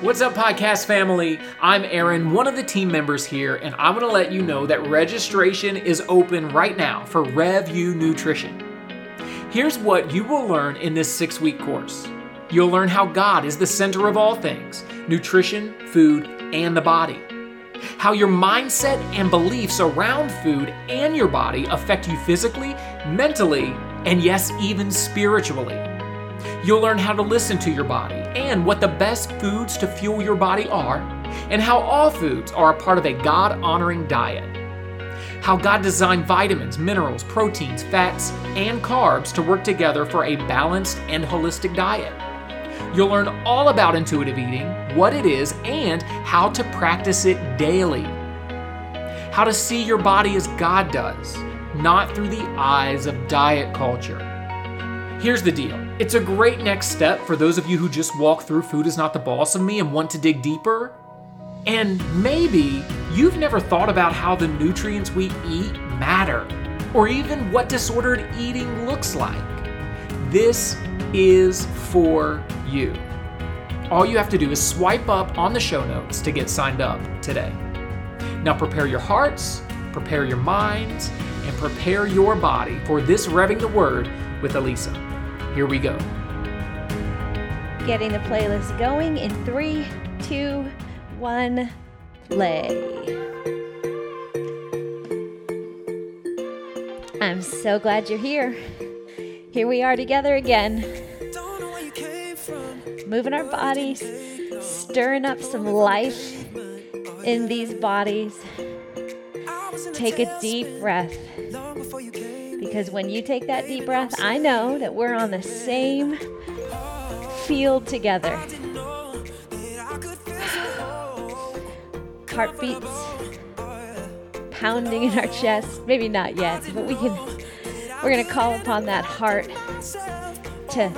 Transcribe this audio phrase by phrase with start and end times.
[0.00, 1.38] What's up, podcast family?
[1.60, 4.64] I'm Aaron, one of the team members here, and I'm going to let you know
[4.64, 8.64] that registration is open right now for RevU Nutrition.
[9.50, 12.08] Here's what you will learn in this six week course
[12.50, 17.20] you'll learn how God is the center of all things nutrition, food, and the body.
[17.98, 22.72] How your mindset and beliefs around food and your body affect you physically,
[23.06, 23.74] mentally,
[24.06, 25.78] and yes, even spiritually.
[26.64, 30.22] You'll learn how to listen to your body and what the best foods to fuel
[30.22, 30.98] your body are,
[31.50, 34.56] and how all foods are a part of a God honoring diet.
[35.42, 40.98] How God designed vitamins, minerals, proteins, fats, and carbs to work together for a balanced
[41.08, 42.12] and holistic diet.
[42.94, 44.66] You'll learn all about intuitive eating,
[44.96, 48.02] what it is, and how to practice it daily.
[49.32, 51.38] How to see your body as God does,
[51.74, 54.29] not through the eyes of diet culture.
[55.20, 58.44] Here's the deal it's a great next step for those of you who just walk
[58.44, 60.94] through Food is Not the Boss of Me and want to dig deeper.
[61.66, 66.48] And maybe you've never thought about how the nutrients we eat matter,
[66.94, 69.38] or even what disordered eating looks like.
[70.30, 70.78] This
[71.12, 72.94] is for you.
[73.90, 76.80] All you have to do is swipe up on the show notes to get signed
[76.80, 77.52] up today.
[78.42, 79.60] Now prepare your hearts,
[79.92, 81.10] prepare your minds,
[81.44, 84.08] and prepare your body for this Revving the Word
[84.40, 85.09] with Alisa.
[85.54, 85.98] Here we go.
[87.84, 89.84] Getting the playlist going in three,
[90.22, 90.64] two,
[91.18, 91.68] one,
[92.28, 92.68] play.
[97.20, 98.56] I'm so glad you're here.
[99.50, 100.84] Here we are together again.
[103.08, 104.04] Moving our bodies,
[104.60, 106.46] stirring up some life
[107.24, 108.38] in these bodies.
[109.92, 111.12] Take a deep breath.
[112.70, 116.16] Because when you take that deep breath, I know that we're on the same
[117.44, 118.36] field together.
[122.30, 122.86] Heartbeats
[124.52, 125.84] pounding in our chest.
[125.88, 127.10] Maybe not yet, but we can
[128.04, 129.48] we're going to call upon that heart
[130.70, 130.92] to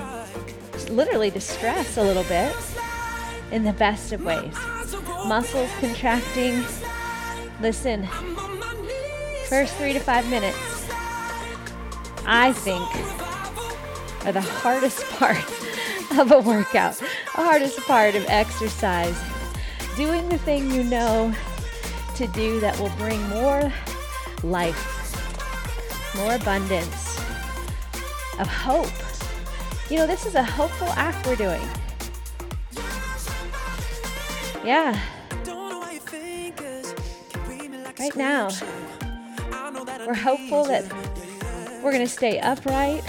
[0.92, 2.54] literally distress a little bit
[3.50, 4.54] in the best of ways.
[5.26, 6.62] Muscles contracting.
[7.62, 8.06] Listen,
[9.46, 10.71] first three to five minutes,
[12.26, 12.88] I think,
[14.24, 15.38] are the hardest part
[16.18, 17.06] of a workout, the
[17.42, 19.20] hardest part of exercise.
[19.96, 21.34] Doing the thing you know
[22.16, 23.72] to do that will bring more
[24.42, 27.18] life, more abundance
[28.38, 28.90] of hope.
[29.90, 31.68] You know, this is a hopeful act we're doing.
[34.64, 34.98] Yeah.
[37.98, 38.48] Right now,
[40.06, 40.84] we're hopeful that
[41.82, 43.02] we're going to stay upright.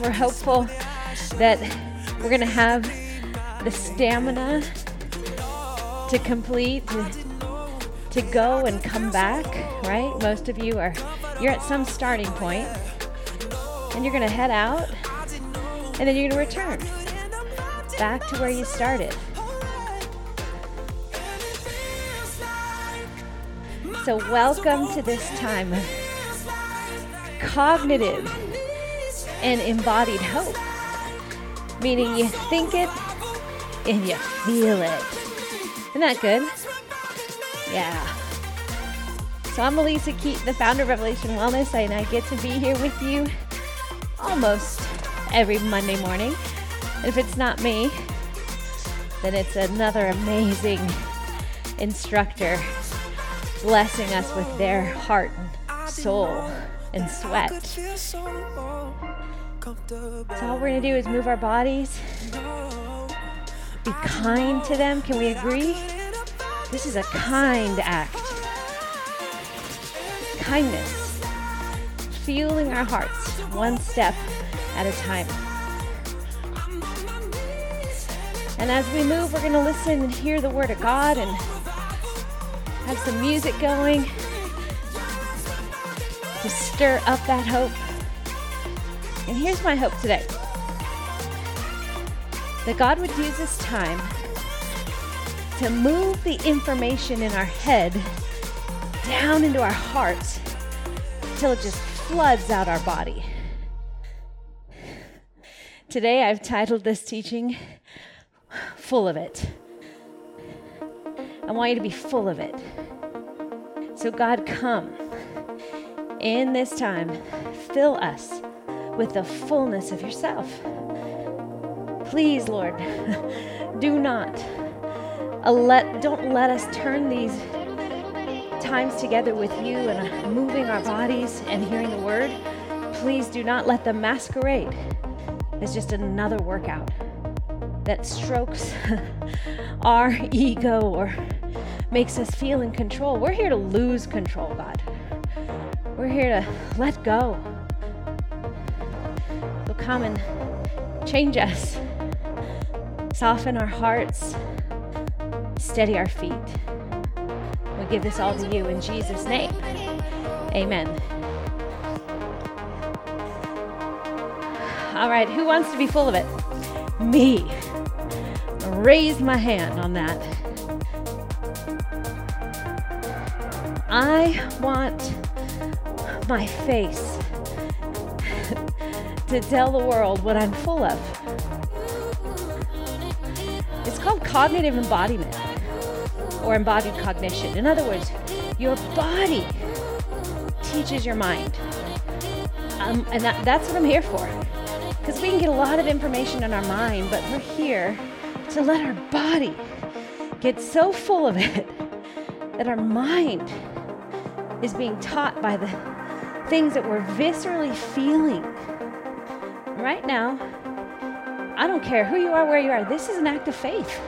[0.00, 0.68] We're hopeful
[1.36, 1.58] that
[2.20, 2.84] we're going to have
[3.64, 4.62] the stamina
[6.10, 7.12] to complete, to,
[8.10, 9.46] to go and come back,
[9.84, 10.14] right?
[10.22, 10.94] Most of you are,
[11.40, 12.68] you're at some starting point,
[13.96, 14.88] and you're going to head out,
[15.98, 16.78] and then you're going to return
[17.98, 19.12] back to where you started.
[24.04, 25.74] So, welcome to this time
[27.40, 28.26] cognitive
[29.42, 30.56] and embodied hope,
[31.82, 32.88] meaning you think it
[33.86, 35.04] and you feel it.
[35.90, 36.42] Isn't that good?
[37.72, 38.06] Yeah.
[39.54, 42.78] So, I'm Alisa Keeton, the founder of Revelation Wellness, and I get to be here
[42.78, 43.26] with you
[44.20, 44.80] almost
[45.32, 46.34] every Monday morning.
[46.96, 47.90] And if it's not me,
[49.22, 50.80] then it's another amazing
[51.78, 52.58] instructor
[53.62, 55.30] blessing us with their heart
[55.68, 56.50] and soul
[56.92, 57.62] and sweat.
[57.96, 58.18] So,
[60.42, 61.98] all we're going to do is move our bodies,
[63.84, 65.02] be kind to them.
[65.02, 65.76] Can we agree?
[66.70, 68.14] This is a kind act.
[70.38, 71.20] Kindness,
[72.24, 74.14] fueling our hearts one step
[74.76, 75.26] at a time.
[78.58, 81.30] And as we move, we're going to listen and hear the Word of God and
[82.86, 84.04] have some music going
[86.42, 87.72] to stir up that hope.
[89.28, 90.24] And here's my hope today
[92.64, 94.00] that God would use this time
[95.58, 97.92] to move the information in our head
[99.04, 100.38] down into our hearts
[101.22, 103.24] until it just floods out our body.
[105.88, 107.56] Today I've titled this teaching
[108.76, 109.50] Full of It.
[111.46, 112.54] I want you to be full of it.
[113.94, 115.07] So, God, come
[116.20, 117.10] in this time,
[117.72, 118.40] fill us
[118.96, 120.60] with the fullness of yourself.
[122.10, 122.76] Please, Lord,
[123.80, 124.34] do not
[125.46, 127.36] let don't let us turn these
[128.62, 132.30] times together with you and moving our bodies and hearing the word.
[132.94, 134.74] Please do not let them masquerade
[135.60, 136.90] as just another workout
[137.84, 138.74] that strokes
[139.82, 141.14] our ego or
[141.90, 143.16] makes us feel in control.
[143.18, 144.82] We're here to lose control, God.
[146.08, 147.38] We're here to let go.
[149.66, 150.18] So come and
[151.06, 151.78] change us,
[153.12, 154.34] soften our hearts,
[155.58, 156.32] steady our feet.
[157.78, 159.52] We give this all to you in Jesus' name.
[160.54, 160.88] Amen.
[164.96, 166.24] All right, who wants to be full of it?
[167.02, 167.52] Me.
[168.68, 170.18] Raise my hand on that.
[173.90, 175.17] I want
[176.28, 177.18] my face
[179.28, 180.98] to tell the world what I'm full of.
[183.86, 185.34] It's called cognitive embodiment
[186.44, 187.56] or embodied cognition.
[187.56, 188.10] In other words,
[188.58, 189.46] your body
[190.62, 191.58] teaches your mind.
[192.80, 194.28] Um, and that, that's what I'm here for.
[195.00, 197.98] Because we can get a lot of information in our mind, but we're here
[198.50, 199.56] to let our body
[200.40, 201.66] get so full of it
[202.58, 203.50] that our mind
[204.62, 205.97] is being taught by the
[206.48, 208.42] things that we're viscerally feeling.
[209.76, 210.38] Right now,
[211.56, 214.00] I don't care who you are, where you are, this is an act of faith.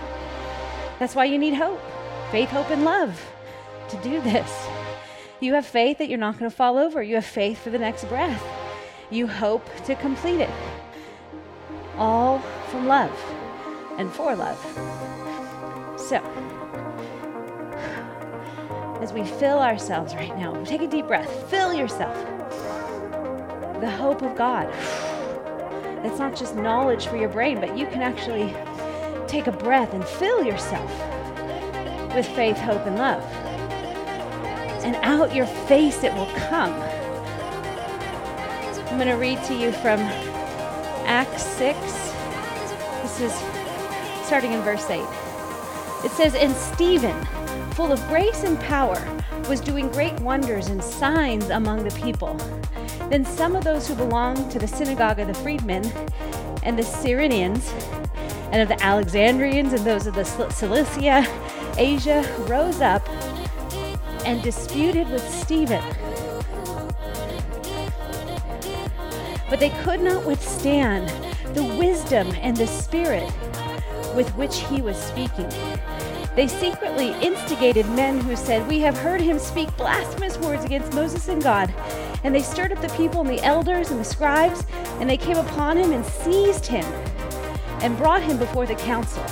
[0.98, 1.81] That's why you need hope
[2.31, 3.20] faith, hope, and love
[3.88, 4.69] to do this.
[5.40, 7.78] You have faith that you're not going to fall over, you have faith for the
[7.78, 8.42] next breath.
[9.10, 10.50] You hope to complete it.
[11.96, 12.38] All
[12.69, 13.12] from love
[13.98, 14.58] and for love.
[15.98, 16.22] So,
[19.00, 22.14] as we fill ourselves right now, take a deep breath, fill yourself.
[23.81, 24.69] The hope of God.
[26.05, 28.55] It's not just knowledge for your brain, but you can actually
[29.26, 30.91] take a breath and fill yourself
[32.14, 33.23] with faith, hope, and love.
[34.82, 36.73] And out your face it will come.
[38.88, 40.00] I'm going to read to you from
[41.06, 41.79] Acts 6.
[43.02, 43.32] This is
[44.26, 45.00] starting in verse 8.
[46.05, 47.17] It says, And Stephen,
[47.80, 49.02] full of grace and power,
[49.48, 52.34] was doing great wonders and signs among the people.
[53.08, 55.86] Then some of those who belonged to the synagogue of the freedmen
[56.62, 57.72] and the Cyrenians
[58.52, 61.26] and of the Alexandrians and those of the Cilicia,
[61.78, 63.08] Asia, rose up
[64.26, 65.82] and disputed with Stephen.
[69.48, 71.08] But they could not withstand
[71.54, 73.32] the wisdom and the spirit
[74.14, 75.50] with which he was speaking.
[76.36, 81.28] They secretly instigated men who said, We have heard him speak blasphemous words against Moses
[81.28, 81.74] and God.
[82.22, 84.64] And they stirred up the people and the elders and the scribes,
[85.00, 86.84] and they came upon him and seized him
[87.82, 89.24] and brought him before the council.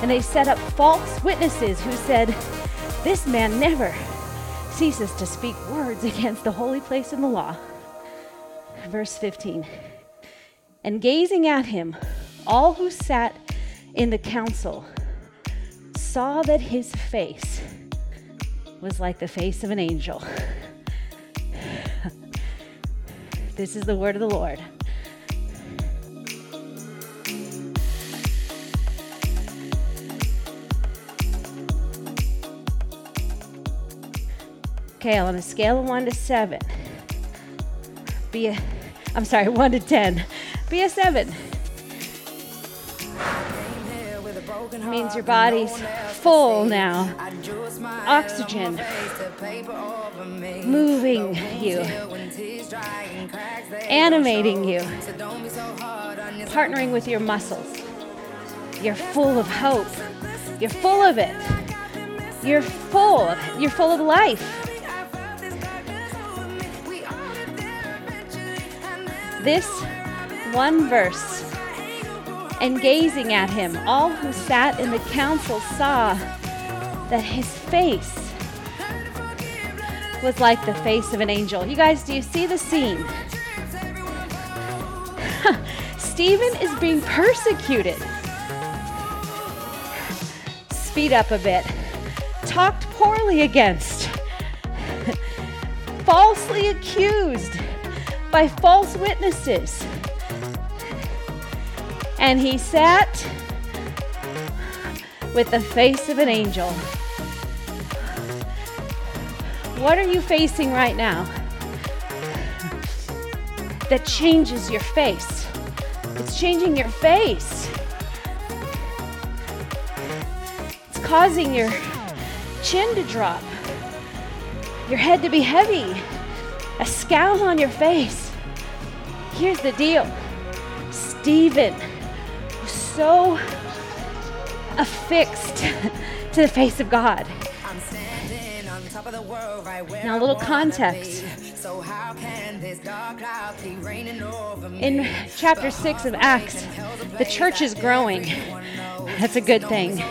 [0.00, 2.28] And they set up false witnesses who said,
[3.04, 3.94] This man never
[4.70, 7.56] ceases to speak words against the holy place and the law.
[8.88, 9.66] Verse 15.
[10.82, 11.96] And gazing at him,
[12.46, 13.36] all who sat
[13.94, 14.86] in the council
[16.08, 17.60] saw that his face
[18.80, 20.22] was like the face of an angel.
[23.56, 24.58] this is the word of the Lord.
[34.96, 36.60] Okay, on a scale of one to seven,
[38.32, 38.58] be a,
[39.14, 40.24] I'm sorry, one to ten,
[40.70, 41.30] be a seven.
[44.72, 45.72] Means your body's
[46.12, 47.14] full now.
[48.06, 48.80] Oxygen
[50.66, 51.78] moving you,
[53.88, 54.80] animating you,
[56.50, 57.82] partnering with your muscles.
[58.82, 59.88] You're full of hope.
[60.60, 61.34] You're full of it.
[62.44, 63.34] You're full.
[63.58, 64.42] You're full of life.
[69.42, 69.66] This
[70.52, 71.47] one verse
[72.60, 76.14] and gazing at him, all who sat in the council saw
[77.08, 78.14] that his face
[80.22, 81.64] was like the face of an angel.
[81.64, 83.04] You guys, do you see the scene?
[85.98, 87.96] Stephen is being persecuted.
[90.70, 91.64] Speed up a bit.
[92.46, 94.08] Talked poorly against.
[96.04, 97.52] Falsely accused
[98.30, 99.84] by false witnesses
[102.18, 103.26] and he sat
[105.34, 106.70] with the face of an angel.
[109.78, 111.24] What are you facing right now
[113.88, 115.46] that changes your face?
[116.16, 117.70] It's changing your face.
[120.88, 121.70] It's causing your
[122.64, 123.42] chin to drop,
[124.88, 125.98] your head to be heavy,
[126.80, 128.32] a scowl on your face.
[129.34, 130.10] Here's the deal
[130.90, 131.74] Stephen
[132.98, 133.38] so
[134.76, 135.58] affixed
[136.32, 137.28] to the face of God.
[140.02, 141.22] Now, a little context.
[144.80, 146.66] In chapter 6 of Acts,
[147.18, 148.22] the church is growing.
[149.20, 150.02] That's a good thing.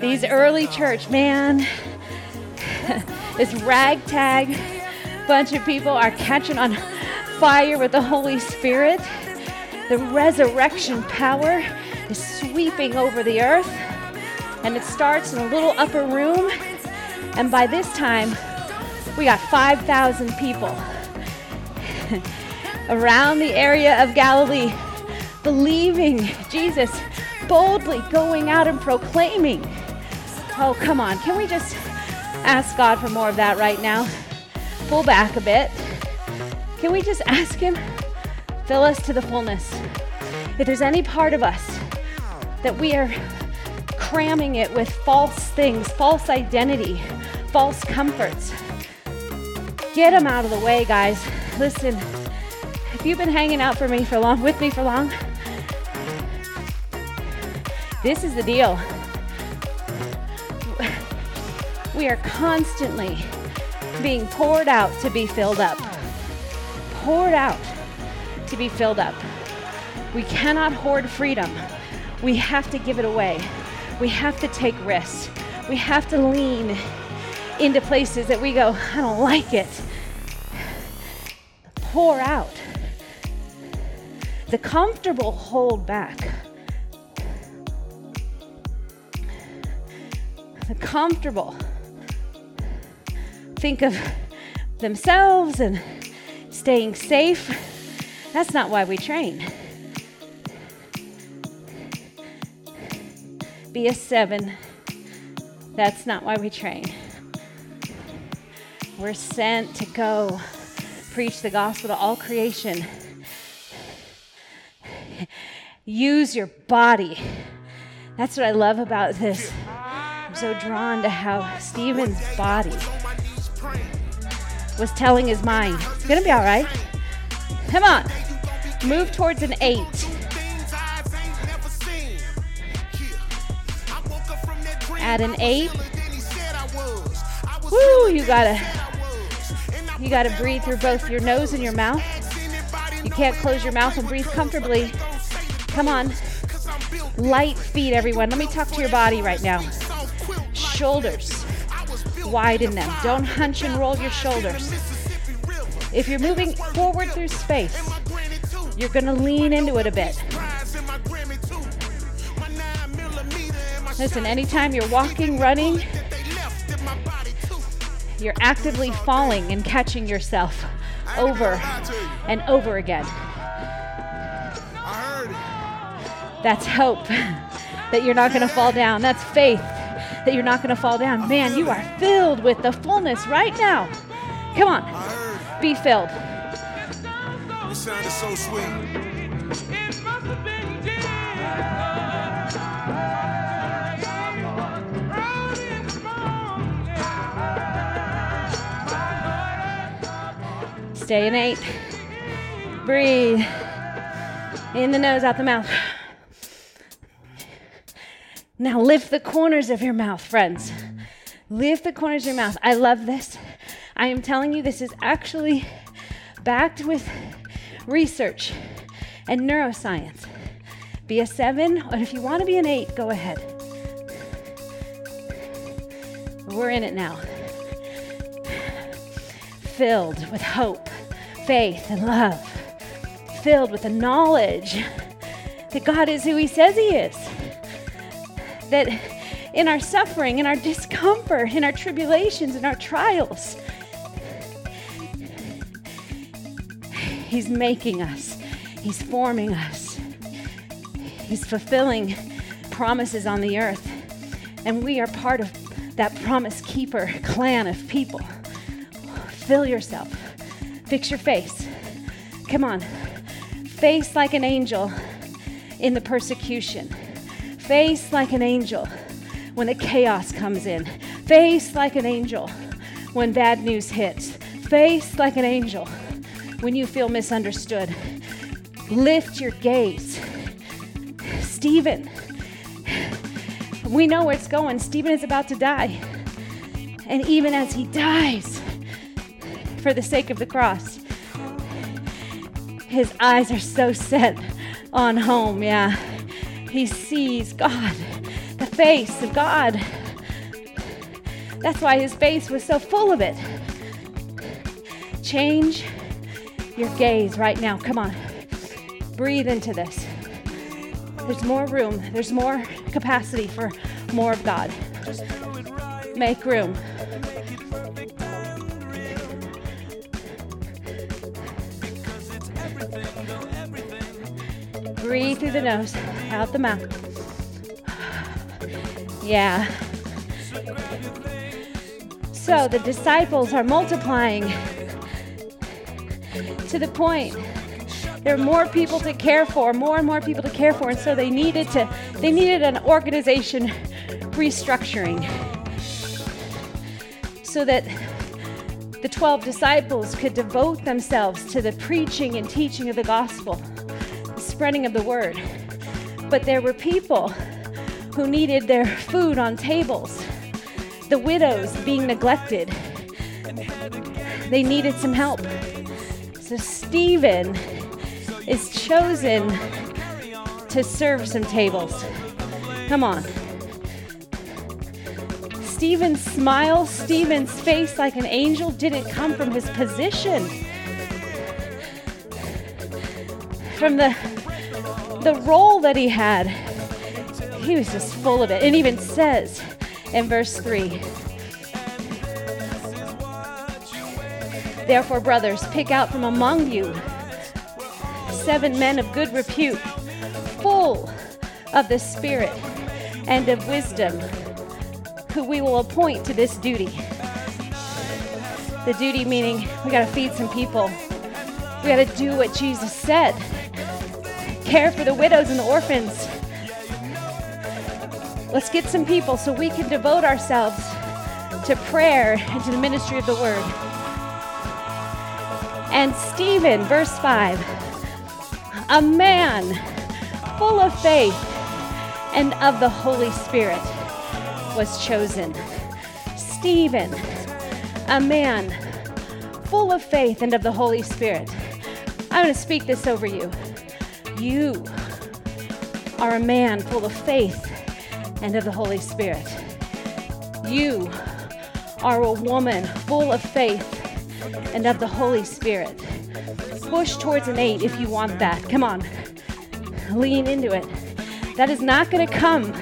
[0.00, 1.58] These early church, man,
[3.36, 4.58] this ragtag
[5.28, 6.74] bunch of people are catching on
[7.38, 8.98] fire with the Holy Spirit.
[9.90, 11.62] The resurrection power
[12.10, 13.68] is sweeping over the earth,
[14.64, 16.50] and it starts in a little upper room.
[17.36, 18.30] And by this time,
[19.16, 20.76] we got 5,000 people
[22.88, 24.72] around the area of Galilee
[25.42, 26.90] believing Jesus,
[27.48, 29.64] boldly going out and proclaiming.
[30.58, 31.18] Oh, come on.
[31.20, 31.74] Can we just
[32.44, 34.08] ask God for more of that right now?
[34.88, 35.70] Pull back a bit.
[36.78, 37.78] Can we just ask Him?
[38.66, 39.74] Fill us to the fullness.
[40.58, 41.79] If there's any part of us
[42.62, 43.10] that we are
[43.96, 47.00] cramming it with false things, false identity,
[47.48, 48.52] false comforts,
[49.94, 51.24] get them out of the way, guys.
[51.58, 51.94] Listen,
[52.92, 55.10] if you've been hanging out for me for long, with me for long,
[58.02, 58.78] this is the deal.
[61.94, 63.18] We are constantly
[64.02, 65.78] being poured out to be filled up.
[67.02, 67.58] Poured out
[68.46, 69.14] to be filled up.
[70.14, 71.50] We cannot hoard freedom.
[72.22, 73.40] We have to give it away.
[74.00, 75.30] We have to take risks.
[75.68, 76.76] We have to lean
[77.58, 79.68] into places that we go, I don't like it.
[81.76, 82.50] Pour out.
[84.48, 86.28] The comfortable hold back.
[90.68, 91.56] The comfortable
[93.56, 93.96] think of
[94.78, 95.80] themselves and
[96.50, 97.48] staying safe.
[98.32, 99.44] That's not why we train.
[103.72, 104.52] Be a seven.
[105.76, 106.92] That's not why we train.
[108.98, 110.40] We're sent to go
[111.12, 112.84] preach the gospel to all creation.
[115.84, 117.16] Use your body.
[118.16, 119.52] That's what I love about this.
[119.68, 122.76] I'm so drawn to how Stephen's body
[124.80, 126.66] was telling his mind, it's gonna be all right.
[127.68, 128.04] Come on,
[128.84, 130.08] move towards an eight.
[135.00, 135.70] At an eight,
[137.70, 138.60] woo, you gotta,
[139.98, 142.02] you gotta breathe through both your nose and your mouth.
[143.04, 144.92] You can't close your mouth and breathe comfortably.
[145.68, 146.12] Come on,
[147.16, 148.30] light feet, everyone.
[148.30, 149.68] Let me talk to your body right now.
[150.52, 151.44] Shoulders
[152.30, 152.90] widen them.
[153.02, 154.72] Don't hunch and roll your shoulders.
[155.92, 157.76] If you're moving forward through space,
[158.76, 160.22] you're going to lean into it a bit.
[164.00, 165.78] Listen, anytime you're walking, running,
[168.18, 170.64] you're actively falling and catching yourself
[171.18, 171.60] over
[172.26, 173.04] and over again.
[176.42, 179.02] That's hope that you're not going to fall down.
[179.02, 181.28] That's faith that you're not going to fall down.
[181.28, 183.86] Man, you are filled with the fullness right now.
[184.56, 186.08] Come on, be filled.
[187.70, 189.09] It sounded so sweet.
[201.10, 201.58] Stay in eight.
[202.86, 203.44] Breathe.
[204.76, 205.68] In the nose, out the mouth.
[208.60, 210.70] Now lift the corners of your mouth, friends.
[211.48, 212.56] Lift the corners of your mouth.
[212.62, 213.36] I love this.
[213.96, 215.66] I am telling you, this is actually
[216.44, 217.10] backed with
[217.88, 218.52] research
[219.26, 220.26] and neuroscience.
[221.08, 223.38] Be a seven, and if you want to be an eight, go ahead.
[226.46, 227.18] We're in it now.
[229.76, 230.88] Filled with hope,
[231.50, 232.40] faith, and love.
[233.42, 234.84] Filled with the knowledge
[235.72, 237.16] that God is who He says He is
[238.70, 238.86] that
[239.52, 243.56] in our suffering, in our discomfort, in our tribulations, in our trials,
[247.26, 248.38] He's making us,
[248.80, 249.98] He's forming us,
[251.24, 252.14] He's fulfilling
[252.70, 253.90] promises on the earth.
[254.64, 255.50] And we are part of
[255.96, 258.20] that promise keeper clan of people.
[259.30, 260.16] Fill yourself,
[260.90, 261.66] fix your face.
[262.48, 262.80] Come on,
[263.64, 264.92] face like an angel
[265.78, 266.94] in the persecution
[267.70, 268.84] face like an angel
[269.54, 270.84] when the chaos comes in.
[271.26, 272.48] Face like an angel
[273.12, 274.30] when bad news hits.
[274.66, 275.86] Face like an angel
[276.62, 277.94] when you feel misunderstood.
[278.90, 280.20] Lift your gaze.
[281.42, 282.10] Stephen,
[283.88, 284.80] we know where it's going.
[284.80, 285.96] Stephen is about to die.
[287.06, 288.49] And even as he dies
[289.80, 291.00] for the sake of the cross,
[292.86, 294.38] his eyes are so set
[294.92, 295.96] on home, yeah.
[296.70, 297.94] He sees God,
[298.58, 299.80] the face of God.
[301.58, 303.36] That's why his face was so full of it.
[305.22, 305.84] Change
[306.76, 307.76] your gaze right now.
[307.76, 308.14] Come on.
[309.16, 310.06] Breathe into this.
[311.18, 313.70] There's more room, there's more capacity for
[314.12, 314.72] more of God.
[316.16, 316.74] Make room.
[325.50, 325.94] Through the nose,
[326.30, 326.80] out the mouth.
[329.24, 329.66] Yeah.
[332.32, 334.42] So the disciples are multiplying
[336.68, 337.36] to the point
[338.22, 340.98] there are more people to care for, more and more people to care for, and
[340.98, 343.68] so they needed to they needed an organization
[344.36, 345.26] restructuring
[347.42, 347.84] so that
[349.02, 353.60] the 12 disciples could devote themselves to the preaching and teaching of the gospel,
[354.60, 355.40] spreading of the word.
[356.28, 357.30] But there were people
[358.14, 360.22] who needed their food on tables,
[361.08, 362.68] the widows being neglected.
[364.50, 365.40] They needed some help.
[366.42, 367.56] So Stephen
[368.46, 369.48] is chosen
[370.68, 372.04] to serve some tables.
[372.86, 373.24] Come on.
[375.62, 380.46] Stephen's smile, Stephen's face like an angel didn't come from his position.
[383.78, 384.14] From the
[385.22, 386.46] the role that he had.
[387.62, 388.62] He was just full of it.
[388.62, 389.62] It even says
[390.14, 390.88] in verse 3
[394.86, 396.92] Therefore, brothers, pick out from among you
[398.32, 399.78] seven men of good repute,
[400.62, 401.08] full
[401.74, 402.50] of the Spirit
[403.28, 404.18] and of wisdom,
[405.32, 406.90] who we will appoint to this duty.
[408.86, 410.90] The duty meaning we got to feed some people.
[411.82, 413.34] We got to do what Jesus said
[414.70, 416.28] care for the widows and the orphans.
[418.52, 420.78] Let's get some people so we can devote ourselves
[421.66, 423.64] to prayer and to the ministry of the word.
[425.90, 427.58] And Stephen, verse 5
[428.90, 429.64] a man
[430.58, 431.34] full of faith
[432.34, 433.82] and of the Holy Spirit
[434.76, 435.52] was chosen.
[436.36, 437.12] Stephen,
[438.08, 438.70] a man
[439.66, 441.48] full of faith and of the Holy Spirit.
[442.30, 443.50] I'm going to speak this over you.
[444.40, 444.82] You
[446.18, 447.70] are a man full of faith
[448.40, 449.46] and of the Holy Spirit.
[450.66, 451.10] You
[452.02, 453.86] are a woman full of faith
[454.74, 455.94] and of the Holy Spirit
[456.90, 458.66] push towards an eight if you want that.
[458.68, 459.04] Come on.
[460.10, 460.86] Lean into it.
[461.56, 462.72] That is not going to come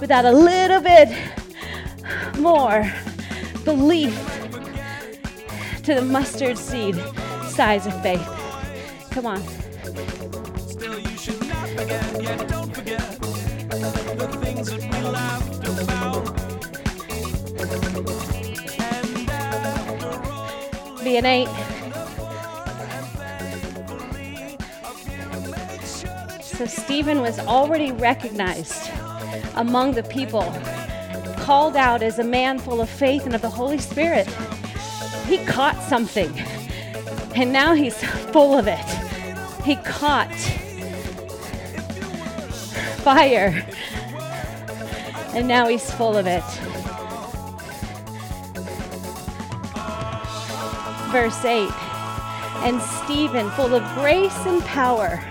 [0.00, 1.08] without a little bit
[2.38, 2.90] more
[3.64, 4.14] belief
[5.82, 6.94] to the mustard seed
[7.48, 8.33] size of faith.
[9.14, 9.40] Come on.
[10.58, 16.44] Still, you should not forget, yet don't forget the things that we laughed about.
[21.04, 21.48] be an eight.
[26.42, 28.90] So Stephen was already recognized
[29.54, 30.52] among the people,
[31.36, 34.26] called out as a man full of faith and of the Holy Spirit.
[35.28, 36.36] He caught something,
[37.36, 38.93] and now he's full of it.
[39.64, 40.34] He caught
[43.02, 43.66] fire,
[45.34, 46.44] and now he's full of it.
[51.14, 51.70] verse 8.
[52.66, 55.22] And Stephen, full of grace and power,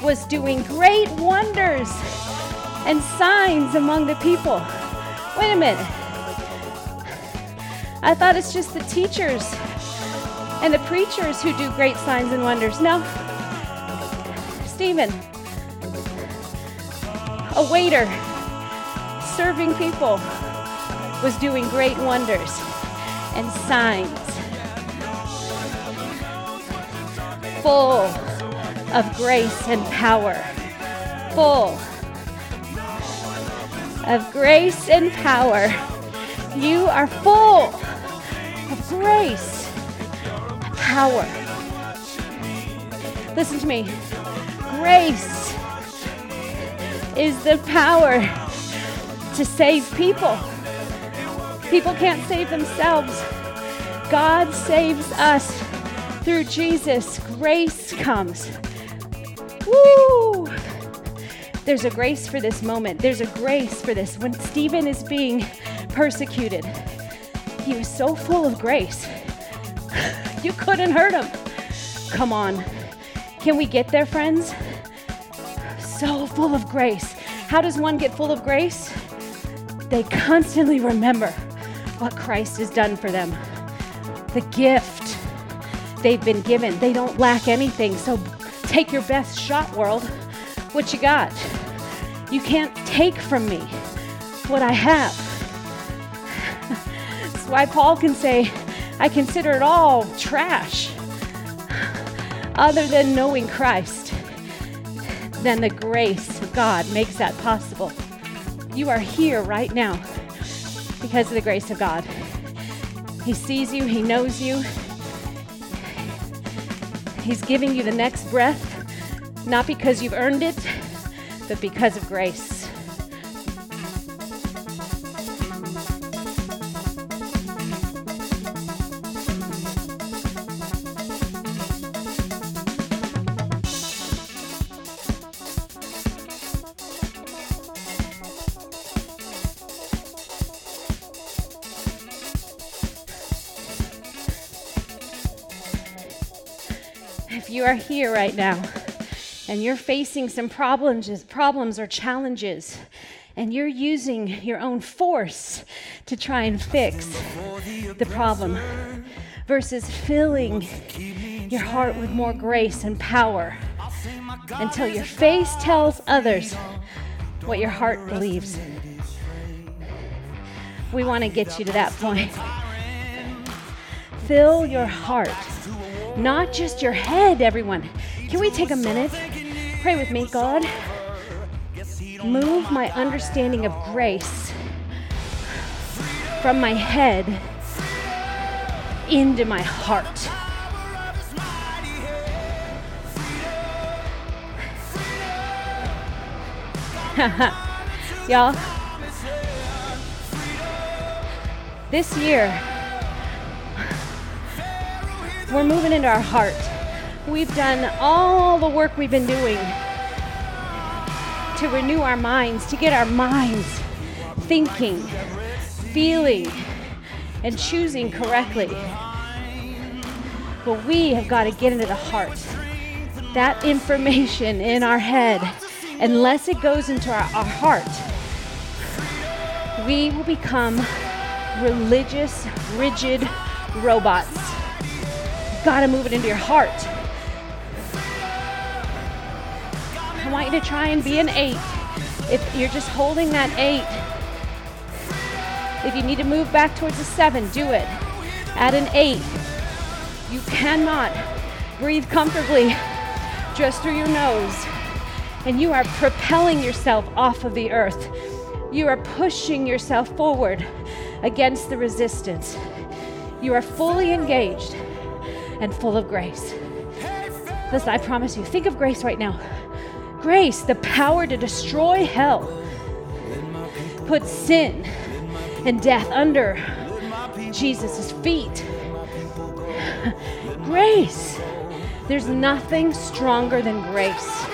[0.00, 1.90] was doing great wonders
[2.86, 4.64] and signs among the people.
[5.36, 5.84] Wait a minute.
[8.00, 9.42] I thought it's just the teachers
[10.62, 12.80] and the preachers who do great signs and wonders.
[12.80, 13.02] No.
[14.78, 15.10] Stephen,
[17.56, 18.06] a waiter
[19.34, 20.20] serving people,
[21.20, 22.52] was doing great wonders
[23.34, 24.08] and signs
[27.60, 28.06] full
[28.94, 30.34] of grace and power.
[31.34, 31.76] Full
[34.06, 35.66] of grace and power.
[36.56, 37.74] You are full
[38.70, 39.72] of grace,
[40.76, 41.47] power.
[43.38, 43.84] Listen to me.
[44.80, 45.54] Grace
[47.16, 48.18] is the power
[49.36, 50.36] to save people.
[51.70, 53.12] People can't save themselves.
[54.10, 55.56] God saves us
[56.24, 57.20] through Jesus.
[57.36, 58.50] Grace comes.
[59.68, 60.48] Woo!
[61.64, 62.98] There's a grace for this moment.
[62.98, 64.18] There's a grace for this.
[64.18, 65.46] When Stephen is being
[65.90, 66.64] persecuted,
[67.62, 69.06] he was so full of grace.
[70.42, 71.26] You couldn't hurt him.
[72.10, 72.64] Come on.
[73.40, 74.52] Can we get there, friends?
[75.78, 77.12] So full of grace.
[77.48, 78.92] How does one get full of grace?
[79.88, 81.30] They constantly remember
[81.98, 83.30] what Christ has done for them.
[84.34, 85.16] The gift
[86.02, 86.78] they've been given.
[86.80, 87.96] They don't lack anything.
[87.96, 88.18] So
[88.62, 90.02] take your best shot, world.
[90.72, 91.32] What you got?
[92.30, 93.60] You can't take from me
[94.48, 95.14] what I have.
[97.32, 98.50] That's why Paul can say,
[98.98, 100.92] I consider it all trash
[102.58, 104.12] other than knowing Christ.
[105.42, 107.92] Then the grace of God makes that possible.
[108.74, 109.94] You are here right now
[111.00, 112.04] because of the grace of God.
[113.24, 114.62] He sees you, He knows you.
[117.22, 120.58] He's giving you the next breath, not because you've earned it,
[121.46, 122.57] but because of grace.
[147.68, 148.62] Are here right now
[149.46, 152.78] and you're facing some problems, problems or challenges,
[153.36, 155.64] and you're using your own force
[156.06, 157.06] to try and fix
[157.98, 158.58] the problem
[159.46, 160.66] versus filling
[161.50, 163.54] your heart with more grace and power
[164.54, 166.54] until your face tells others
[167.44, 168.58] what your heart believes.
[170.90, 172.32] We want to get you to that point.
[174.26, 175.28] Fill your heart
[176.18, 177.88] not just your head, everyone.
[178.28, 179.12] Can we take a minute?
[179.82, 180.66] Pray with me, God.
[182.24, 184.52] Move my understanding of grace
[186.42, 187.24] from my head
[189.08, 190.28] into my heart.
[198.28, 198.54] Y'all,
[201.90, 202.46] this year,
[205.52, 206.54] we're moving into our heart.
[207.26, 209.56] We've done all the work we've been doing
[211.56, 213.66] to renew our minds, to get our minds
[214.40, 215.00] thinking,
[215.92, 216.50] feeling,
[217.44, 218.68] and choosing correctly.
[220.66, 222.38] But we have got to get into the heart.
[223.32, 225.40] That information in our head,
[225.98, 227.88] unless it goes into our, our heart,
[229.86, 230.76] we will become
[231.62, 233.26] religious, rigid
[233.76, 234.57] robots
[235.64, 236.68] got to move it into your heart.
[240.24, 241.58] I want you to try and be an eight.
[242.30, 243.86] If you're just holding that eight,
[245.86, 247.86] if you need to move back towards a seven, do it.
[248.56, 249.22] At an eight,
[250.30, 251.12] you cannot
[251.78, 252.74] breathe comfortably
[253.54, 254.66] just through your nose.
[255.46, 258.10] And you are propelling yourself off of the earth.
[258.70, 260.66] You are pushing yourself forward
[261.22, 262.56] against the resistance.
[263.40, 264.74] You are fully engaged
[265.60, 266.54] and full of grace.
[267.72, 269.38] Listen, I promise you, think of grace right now.
[270.20, 272.50] Grace, the power to destroy hell,
[274.06, 274.84] put sin
[275.66, 276.56] and death under
[277.52, 278.64] Jesus' feet.
[280.64, 281.40] grace.
[282.08, 284.46] There's nothing stronger than grace.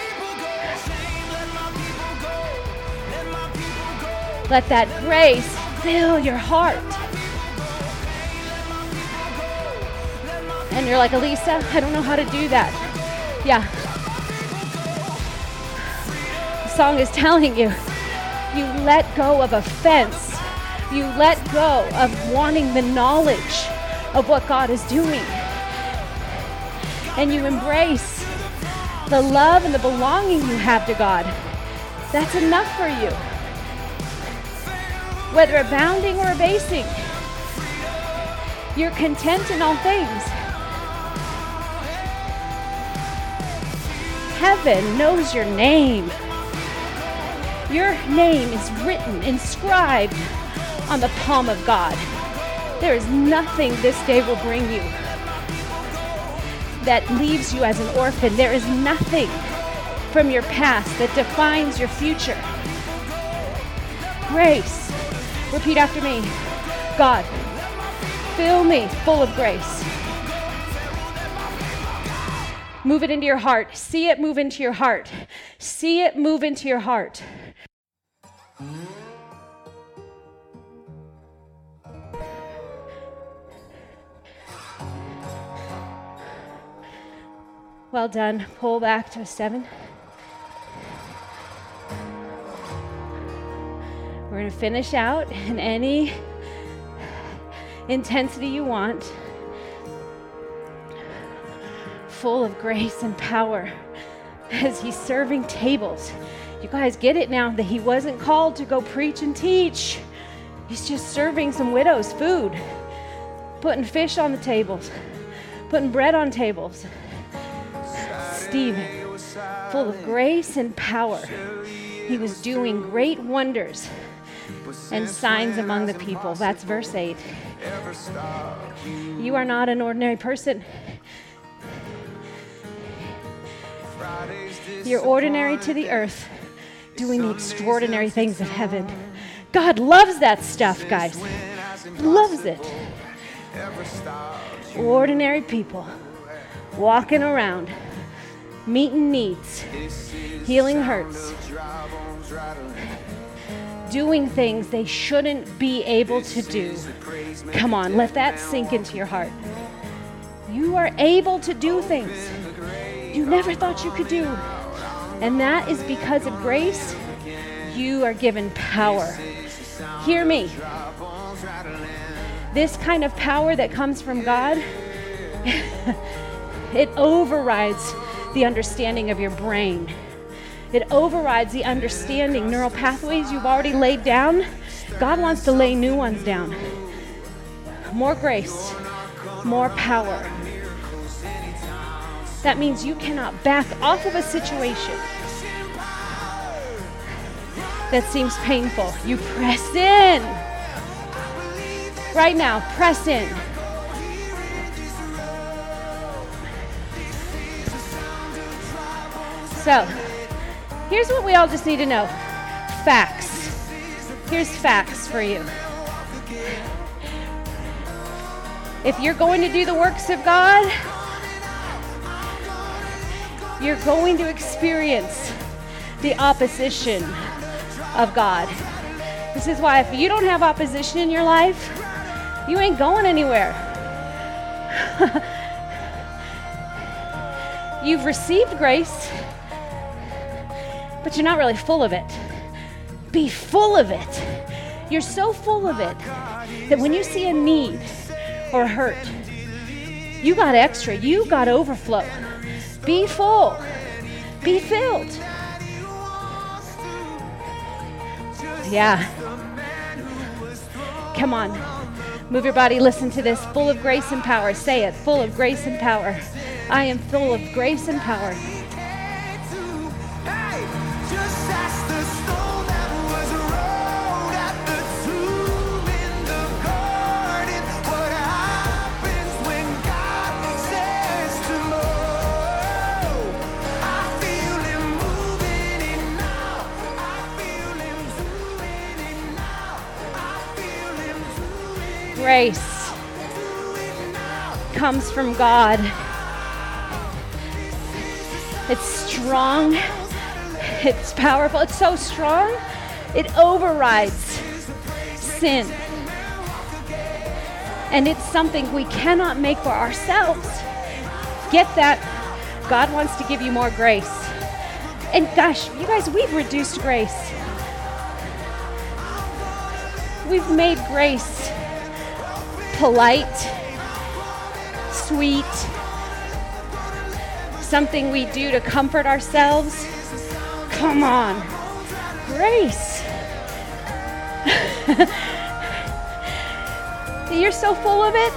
[4.50, 7.03] Let that grace fill your heart.
[10.74, 12.70] And you're like, Alisa, I don't know how to do that.
[13.46, 13.62] Yeah.
[16.64, 17.72] The song is telling you,
[18.56, 20.32] you let go of offense.
[20.92, 23.66] You let go of wanting the knowledge
[24.14, 25.22] of what God is doing.
[27.16, 28.24] And you embrace
[29.10, 31.24] the love and the belonging you have to God.
[32.10, 33.10] That's enough for you.
[35.34, 36.84] Whether abounding or abasing,
[38.76, 40.43] you're content in all things.
[44.44, 46.04] Heaven knows your name.
[47.72, 50.14] Your name is written, inscribed
[50.90, 51.96] on the palm of God.
[52.80, 54.82] There is nothing this day will bring you
[56.84, 58.36] that leaves you as an orphan.
[58.36, 59.28] There is nothing
[60.12, 62.38] from your past that defines your future.
[64.28, 64.92] grace.
[65.52, 66.20] Repeat after me
[66.98, 67.24] God,
[68.36, 69.83] fill me full of grace.
[72.84, 73.74] Move it into your heart.
[73.76, 75.10] See it move into your heart.
[75.58, 77.22] See it move into your heart.
[87.90, 88.44] Well done.
[88.58, 89.66] Pull back to a seven.
[94.24, 96.12] We're going to finish out in any
[97.88, 99.10] intensity you want,
[102.14, 103.70] full of grace and power
[104.50, 106.12] as he's serving tables.
[106.62, 109.98] You guys get it now that he wasn't called to go preach and teach.
[110.68, 112.58] He's just serving some widows food,
[113.60, 114.90] putting fish on the tables,
[115.68, 116.86] putting bread on tables.
[118.32, 118.86] Stephen,
[119.70, 121.20] full of grace and power,
[122.06, 123.88] he was doing great wonders
[124.90, 126.34] and signs among the people.
[126.34, 127.16] That's verse 8.
[129.20, 130.64] You are not an ordinary person.
[134.84, 136.26] You're ordinary to the earth,
[136.96, 138.86] doing the extraordinary things of heaven.
[139.52, 141.16] God loves that stuff, guys.
[142.00, 142.60] Loves it.
[144.76, 145.86] Ordinary people
[146.76, 147.70] walking around,
[148.66, 149.64] meeting needs,
[150.44, 151.32] healing hurts,
[153.90, 156.74] doing things they shouldn't be able to do.
[157.52, 159.30] Come on, let that sink into your heart.
[160.50, 162.28] You are able to do things
[163.14, 164.24] you never thought you could do.
[165.20, 166.94] And that is because of grace,
[167.74, 169.06] you are given power.
[170.04, 170.50] Hear me.
[172.52, 174.58] This kind of power that comes from God,
[176.74, 177.94] it overrides
[178.34, 179.92] the understanding of your brain.
[180.72, 184.44] It overrides the understanding, neural pathways you've already laid down.
[184.98, 186.54] God wants to lay new ones down.
[187.92, 188.74] More grace,
[189.44, 190.28] more power.
[192.44, 194.94] That means you cannot back off of a situation
[197.90, 198.92] that seems painful.
[199.06, 200.22] You press in.
[202.14, 203.26] Right now, press in.
[209.62, 209.86] So,
[210.90, 212.06] here's what we all just need to know
[212.84, 213.70] facts.
[214.28, 215.42] Here's facts for you.
[218.84, 220.70] If you're going to do the works of God,
[223.64, 225.32] you're going to experience
[226.02, 227.02] the opposition
[227.96, 228.46] of God.
[229.32, 231.70] This is why if you don't have opposition in your life,
[232.46, 233.54] you ain't going anywhere.
[237.84, 239.10] You've received grace,
[241.02, 242.04] but you're not really full of it.
[243.12, 244.90] Be full of it.
[244.90, 245.98] You're so full of it
[246.68, 247.80] that when you see a need
[248.52, 248.98] or a hurt,
[250.22, 252.06] you got extra, you got overflow.
[252.84, 253.56] Be full,
[254.42, 255.10] be filled.
[258.70, 259.08] Yeah.
[261.16, 261.50] Come on.
[262.30, 262.80] Move your body.
[262.80, 263.44] Listen to this.
[263.46, 264.52] Full of grace and power.
[264.52, 264.94] Say it.
[264.94, 266.18] Full of grace and power.
[266.70, 268.34] I am full of grace and power.
[292.34, 292.90] Grace
[294.72, 295.78] comes from God.
[298.68, 299.76] It's strong,
[300.82, 302.52] it's powerful, it's so strong,
[303.14, 304.40] it overrides
[305.14, 305.64] sin.
[307.92, 310.48] And it's something we cannot make for ourselves.
[311.52, 312.00] Get that?
[312.68, 314.10] God wants to give you more grace.
[315.12, 317.30] And gosh, you guys, we've reduced grace.
[320.28, 321.43] We've made grace
[322.84, 323.40] polite,
[324.92, 325.52] sweet,
[327.62, 329.86] something we do to comfort ourselves.
[330.68, 331.40] Come on,
[332.26, 333.02] grace.
[337.32, 338.34] You're so full of it.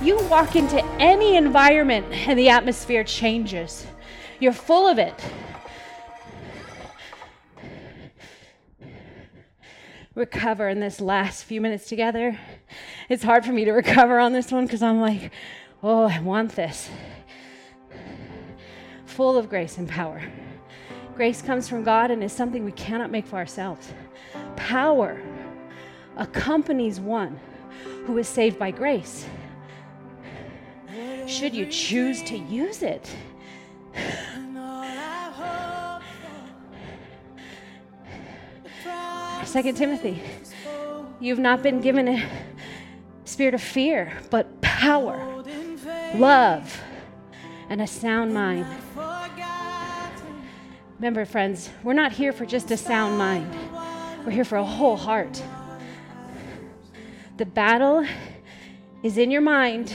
[0.00, 3.84] You walk into any environment and the atmosphere changes.
[4.38, 5.20] You're full of it.
[10.18, 12.36] Recover in this last few minutes together.
[13.08, 15.30] It's hard for me to recover on this one because I'm like,
[15.82, 16.90] oh, I want this.
[19.06, 20.20] Full of grace and power.
[21.14, 23.92] Grace comes from God and is something we cannot make for ourselves.
[24.56, 25.20] power
[26.16, 27.38] accompanies one
[28.04, 29.24] who is saved by grace.
[31.26, 33.08] Should you choose to use it?
[39.48, 40.22] Second Timothy,
[41.20, 42.28] you've not been given a
[43.24, 45.42] spirit of fear, but power,
[46.16, 46.78] love,
[47.70, 48.66] and a sound mind.
[50.98, 53.50] Remember, friends, we're not here for just a sound mind,
[54.26, 55.42] we're here for a whole heart.
[57.38, 58.04] The battle
[59.02, 59.88] is in your mind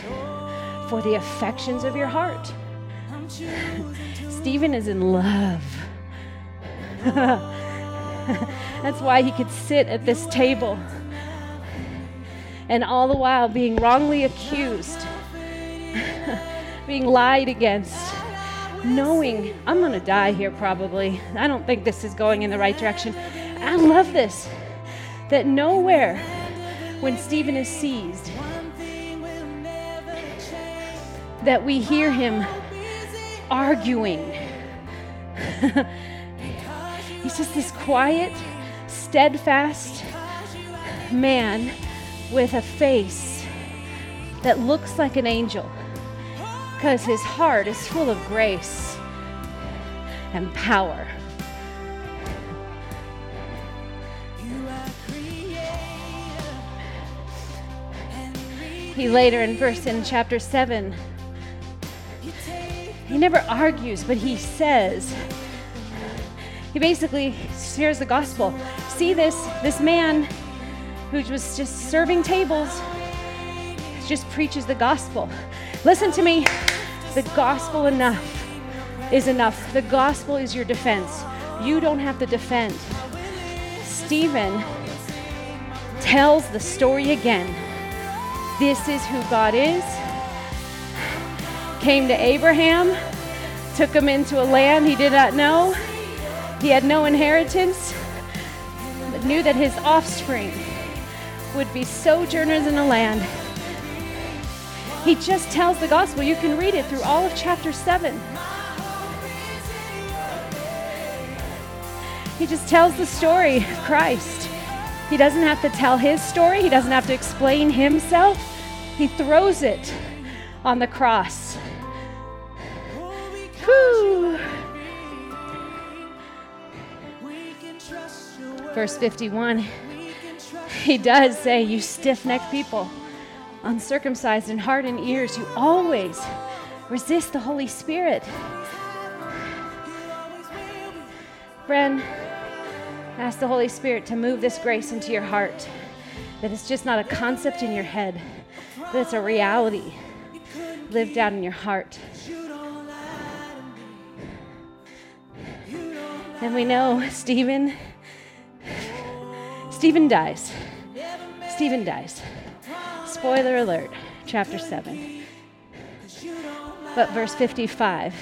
[0.89, 2.51] for the affections of your heart.
[4.29, 5.63] Stephen is in love.
[8.81, 10.77] That's why he could sit at this table
[12.69, 15.05] and all the while being wrongly accused,
[16.87, 18.13] being lied against,
[18.83, 21.19] knowing I'm going to die here probably.
[21.35, 23.15] I don't think this is going in the right direction.
[23.59, 24.47] I love this
[25.29, 26.17] that nowhere
[26.99, 28.31] when Stephen is seized
[31.43, 32.45] that we hear him
[33.51, 34.31] arguing.
[37.33, 38.31] He's just this quiet,
[38.85, 40.05] steadfast
[41.11, 41.71] man
[42.31, 43.43] with a face
[44.43, 45.67] that looks like an angel
[46.75, 48.95] because his heart is full of grace
[50.33, 51.07] and power.
[58.95, 60.93] He later in verse in chapter 7
[63.07, 65.15] he never argues, but he says,
[66.73, 68.53] he basically shares the gospel.
[68.89, 70.27] See this, this man
[71.11, 72.81] who was just serving tables
[74.07, 75.29] just preaches the gospel.
[75.85, 76.45] Listen to me.
[77.13, 78.43] The gospel enough
[79.13, 79.71] is enough.
[79.71, 81.23] The gospel is your defense.
[81.61, 82.75] You don't have to defend.
[83.83, 84.63] Stephen
[86.01, 87.47] tells the story again.
[88.59, 89.83] This is who God is
[91.83, 92.95] came to Abraham,
[93.75, 95.75] took him into a land he did not know.
[96.63, 97.93] He had no inheritance,
[99.11, 100.53] but knew that his offspring
[101.57, 103.21] would be sojourners in a land.
[105.03, 106.23] He just tells the gospel.
[106.23, 108.17] You can read it through all of chapter 7.
[112.39, 114.49] He just tells the story of Christ.
[115.09, 118.37] He doesn't have to tell his story, he doesn't have to explain himself.
[118.95, 119.93] He throws it
[120.63, 121.57] on the cross.
[123.65, 124.39] Whew.
[128.73, 129.65] Verse 51,
[130.83, 132.89] he does say, You stiff necked people,
[133.63, 136.19] uncircumcised in heart and ears, you always
[136.89, 138.23] resist the Holy Spirit.
[141.67, 142.01] Friend,
[143.17, 145.69] ask the Holy Spirit to move this grace into your heart.
[146.41, 148.19] That it's just not a concept in your head,
[148.77, 149.93] that it's a reality
[150.89, 151.99] lived out in your heart.
[156.41, 157.73] And we know Stephen
[159.83, 160.49] Stephen dies.
[161.49, 162.21] Stephen dies.
[163.05, 163.91] Spoiler alert,
[164.25, 165.25] chapter 7.
[166.95, 168.13] But verse 55.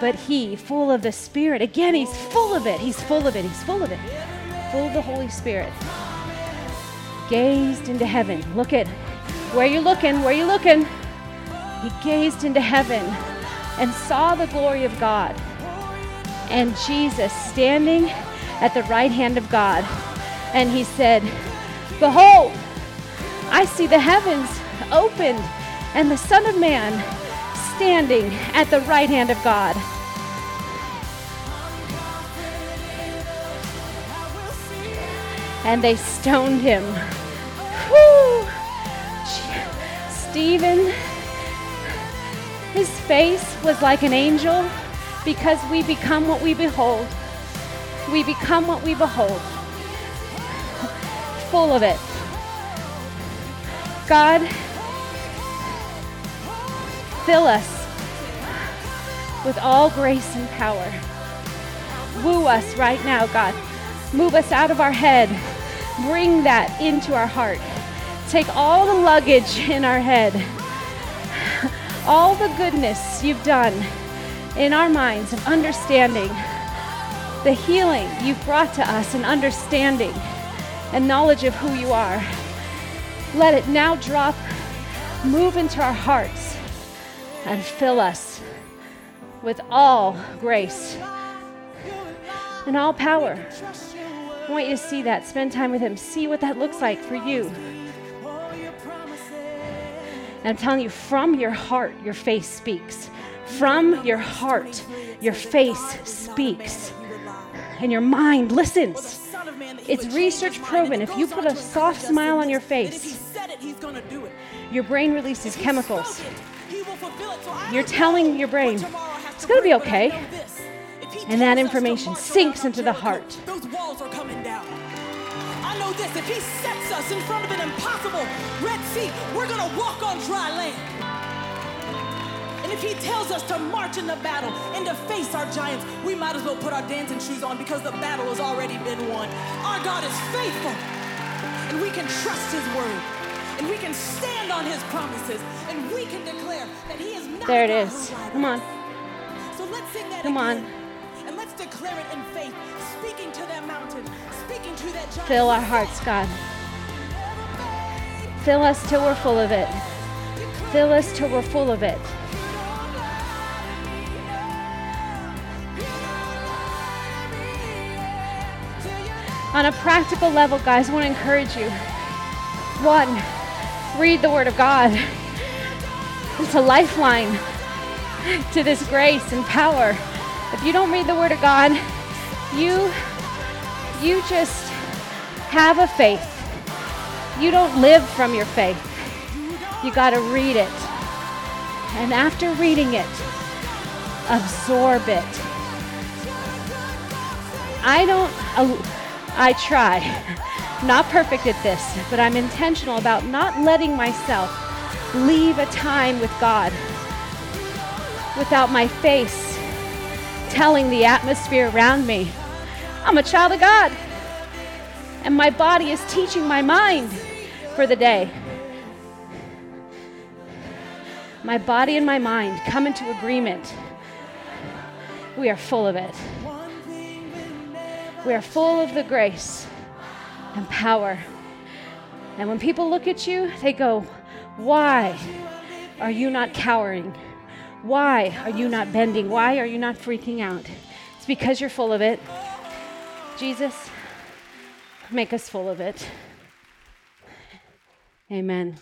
[0.00, 2.80] But he, full of the Spirit, again, he's full of it.
[2.80, 3.44] He's full of it.
[3.44, 3.98] He's full of it.
[4.72, 5.70] Full of the Holy Spirit.
[7.28, 8.42] Gazed into heaven.
[8.56, 8.88] Look at
[9.52, 10.86] where you're looking, where you're looking.
[11.82, 13.04] He gazed into heaven
[13.78, 15.38] and saw the glory of God
[16.50, 18.10] and Jesus standing
[18.60, 19.84] at the right hand of God.
[20.52, 21.22] And he said,
[21.98, 22.52] Behold,
[23.50, 24.48] I see the heavens
[24.92, 25.42] opened
[25.94, 26.92] and the Son of Man
[27.76, 29.76] standing at the right hand of God.
[35.64, 36.82] And they stoned him.
[37.88, 38.46] Whew.
[40.10, 40.92] Stephen,
[42.72, 44.68] his face was like an angel
[45.24, 47.06] because we become what we behold.
[48.12, 49.40] We become what we behold.
[51.50, 51.98] Full of it.
[54.08, 54.46] God,
[57.24, 57.86] fill us
[59.46, 60.92] with all grace and power.
[62.22, 63.54] Woo us right now, God.
[64.12, 65.28] Move us out of our head.
[66.06, 67.58] Bring that into our heart.
[68.28, 70.34] Take all the luggage in our head,
[72.06, 73.74] all the goodness you've done
[74.56, 76.30] in our minds of understanding
[77.44, 80.12] the healing you've brought to us and understanding
[80.92, 82.22] and knowledge of who you are.
[83.34, 84.34] Let it now drop,
[85.24, 86.56] move into our hearts,
[87.44, 88.40] and fill us
[89.42, 90.96] with all grace.
[92.66, 93.38] and all power.
[94.48, 95.26] I want you to see that.
[95.26, 95.98] Spend time with Him.
[95.98, 97.50] See what that looks like for you.
[100.42, 103.10] And I'm telling you, from your heart, your face speaks.
[103.58, 104.82] From your heart,
[105.20, 106.92] your face speaks.
[107.84, 109.20] And your mind listens.
[109.86, 111.02] It's research proven.
[111.02, 113.30] If you put a soft smile on your face,
[114.72, 116.22] your brain releases chemicals.
[117.70, 118.76] You're telling your brain,
[119.32, 120.18] it's going to be okay.
[121.28, 123.36] And that information sinks into the heart.
[123.44, 124.64] Those walls are coming down.
[125.62, 128.24] I know this if he sets us in front of an impossible
[128.66, 131.03] Red Sea, we're going to walk on dry land.
[132.64, 135.84] And if he tells us to march in the battle and to face our giants,
[136.04, 139.06] we might as well put our dancing shoes on because the battle has already been
[139.10, 139.28] won.
[139.62, 140.72] Our God is faithful,
[141.68, 143.00] and we can trust his word,
[143.58, 147.46] and we can stand on his promises, and we can declare that he is not.
[147.46, 148.10] There it is.
[148.32, 148.60] Come on.
[149.58, 150.64] So let's sing that Come again.
[150.64, 151.26] on.
[151.28, 152.54] And let's declare it in faith,
[152.98, 154.04] speaking to that mountain,
[154.46, 155.28] speaking to that giant.
[155.28, 156.28] Fill our hearts, God.
[158.42, 159.68] Fill us till we're full of it.
[160.72, 161.98] Fill us till we're full of it.
[169.54, 171.70] On a practical level, guys, I want to encourage you.
[172.84, 173.22] One,
[174.00, 174.90] read the Word of God.
[176.40, 177.38] It's a lifeline
[178.52, 179.96] to this grace and power.
[180.52, 181.70] If you don't read the Word of God,
[182.56, 182.90] you
[184.02, 184.68] you just
[185.50, 186.20] have a faith.
[187.40, 188.76] You don't live from your faith.
[189.84, 190.74] You got to read it.
[191.94, 193.06] And after reading it,
[194.28, 195.24] absorb it.
[197.86, 198.32] I don't
[199.36, 200.00] I try.
[200.84, 204.50] Not perfect at this, but I'm intentional about not letting myself
[205.14, 206.72] leave a time with God
[208.36, 209.54] without my face
[210.54, 212.30] telling the atmosphere around me,
[213.04, 213.90] I'm a child of God.
[215.24, 217.10] And my body is teaching my mind
[217.74, 218.30] for the day.
[221.42, 223.74] My body and my mind come into agreement.
[225.36, 226.14] We are full of it.
[228.26, 229.66] We are full of the grace
[230.54, 231.18] and power.
[232.38, 234.00] And when people look at you, they go,
[234.56, 235.18] Why
[236.00, 237.14] are you not cowering?
[237.82, 239.28] Why are you not bending?
[239.28, 240.64] Why are you not freaking out?
[241.16, 242.18] It's because you're full of it.
[243.38, 243.90] Jesus,
[245.10, 246.08] make us full of it.
[248.30, 248.78] Amen.